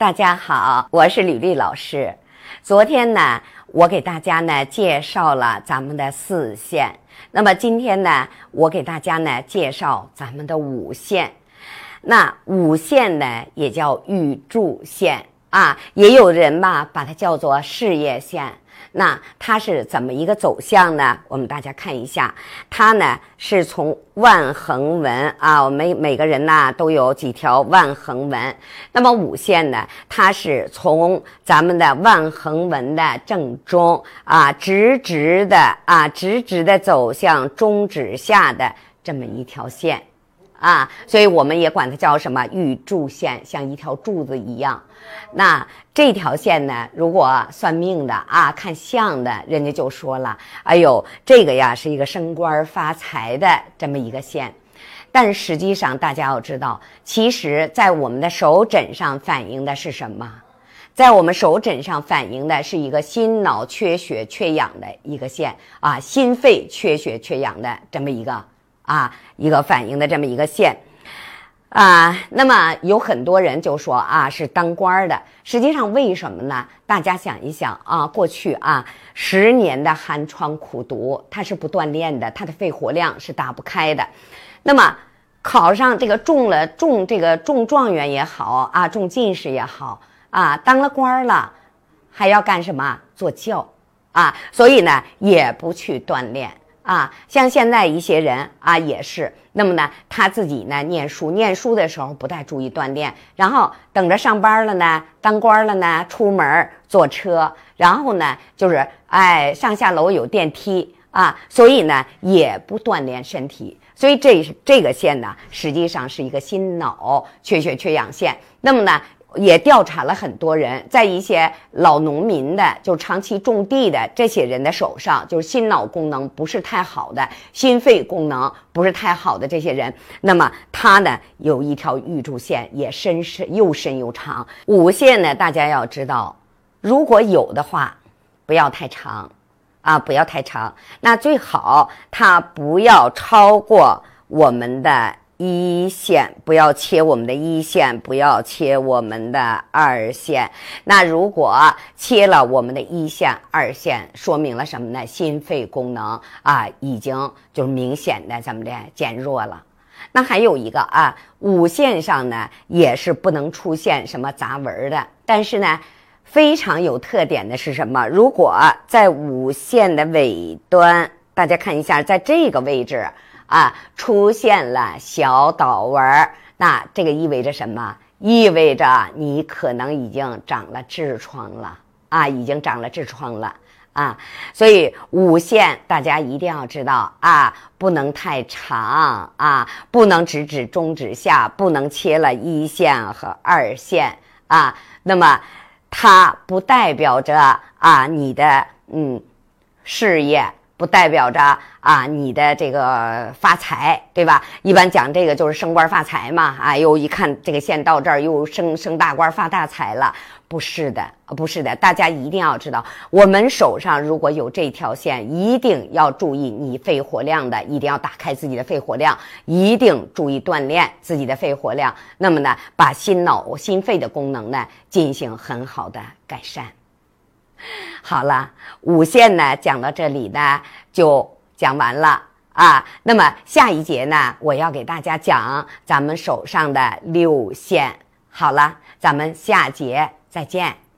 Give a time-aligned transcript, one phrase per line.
[0.00, 2.14] 大家好，我是吕丽老师。
[2.62, 6.90] 昨天呢，我给大家呢介绍了咱们的四线，
[7.32, 11.30] 那么今天呢，我给大家呢介绍咱们的五线。
[12.00, 18.50] 那五线呢，也叫玉柱线啊，也有人吧把它叫做事业线。
[18.92, 21.16] 那它是怎么一个走向呢？
[21.28, 22.34] 我们大家看一下，
[22.68, 28.56] 它呢是从万横纹啊，我们每个人呢都有几条万横纹。
[28.90, 40.02] 那么五线呢，它是从咱们的万横纹的正中啊，直直的啊，直直的走向中指下的这么一条线。
[40.60, 44.80] 啊，所以我们也管它叫什么玉柱线，像一条柱子一样。
[45.32, 54.52] 那这条线呢，如果算命的啊，看相的，人家就说了，哎呦，这个呀是一个升官发财的这么一个线。
[55.10, 60.30] 但实际上，大家要知道，其实在我们的手诊上反映的是什么？
[60.94, 68.44] 在我们手诊上反映的是一个心脑缺血缺氧的一个线啊，心肺缺血缺氧的这么一个。
[68.90, 70.76] 啊，一个反映的这么一个线，
[71.68, 76.66] 啊，那么有很多人就说啊是当官的，实际上为什么呢？
[76.86, 84.04] 大家想一想啊，过去啊十年的寒窗苦读，他是不锻炼的，他的肺活量是打不开的。
[84.64, 84.96] 那么
[85.40, 91.52] 考上这个中了中这个中状元也好啊，中进士也好啊，当了官了，
[92.10, 92.98] 还要干什么？
[93.14, 93.64] 做教
[94.10, 96.50] 啊，所以呢也不去锻炼。
[96.82, 119.00] 啊，像现在一些人啊，也是那么呢，他自己呢念书，念书的时候不太注意锻炼，然后等着上班了呢，当官了呢，出门坐车，然后呢就是哎上下楼有电梯啊，所以呢也不锻炼身体，所以这这个线呢，实际上是一个心脑缺血缺氧线，那么呢。
[119.36, 134.46] 也调查了很多人，在一些老农民的，就长期种地的这些人的手上，就是心脑功能不是太好的，心肺功能不是太好的这些人，那么他呢有一条玉柱线，也深深又深又长。
[134.66, 136.34] 五线呢，大家要知道，
[136.80, 137.96] 如果有的话，
[138.46, 139.30] 不要太长，
[139.82, 145.14] 啊，不要太长，那最好它不要超过我们的。
[145.42, 149.40] 一线不要切我们的一线，不要切我们的
[149.70, 150.50] 二线。
[150.84, 151.56] 那如果
[151.96, 155.06] 切了我们的一线、二线，说明了什么呢？
[155.06, 159.62] 心肺功能啊，已经就明显的怎么的减弱了。
[160.12, 165.06] 那还有一个啊，五线上呢也是不能出现什么杂纹的。
[165.24, 165.80] 但是呢，
[166.22, 168.06] 非常有特点的是什么？
[168.06, 173.08] 如果在五线的尾端，大家看一下，在这个位置。
[173.50, 177.96] 啊，出现了小岛纹，那这个意味着什么？
[178.20, 181.76] 意味着你可能已经长了痔疮了
[182.10, 183.52] 啊，已经长了痔疮了
[183.92, 184.16] 啊。
[184.52, 194.76] 所以五线大家一定要知道啊，不能太长啊，不能直指中指下，不能切了一线和二线啊。
[195.02, 195.40] 那么
[195.90, 199.20] 它不代表着啊你的嗯
[199.82, 200.44] 事业。
[200.80, 201.38] 不代表着
[201.80, 204.42] 啊，你的这个发财，对吧？
[204.62, 206.56] 一般讲这个就是升官发财嘛。
[206.58, 210.10] 啊，又一看这个线到这儿，又升升大官发大财了。
[210.48, 221.94] 不是的，不是的，大家一定要知道，我们手上如果有这条线，一定要注意你肺活量的，一定要打开自己的肺活量，一定注意锻炼自己的肺活量。
[222.16, 226.64] 那么呢，把心脑、心肺的功能呢进行很好的改善。
[228.02, 228.50] 好了，
[228.82, 230.60] 五线呢讲到这里呢
[230.92, 232.22] 就讲完了
[232.52, 232.84] 啊。
[233.02, 237.94] 那么下一节呢，我要给大家讲咱们手上的六线。
[238.30, 240.89] 好了，咱们下节再见。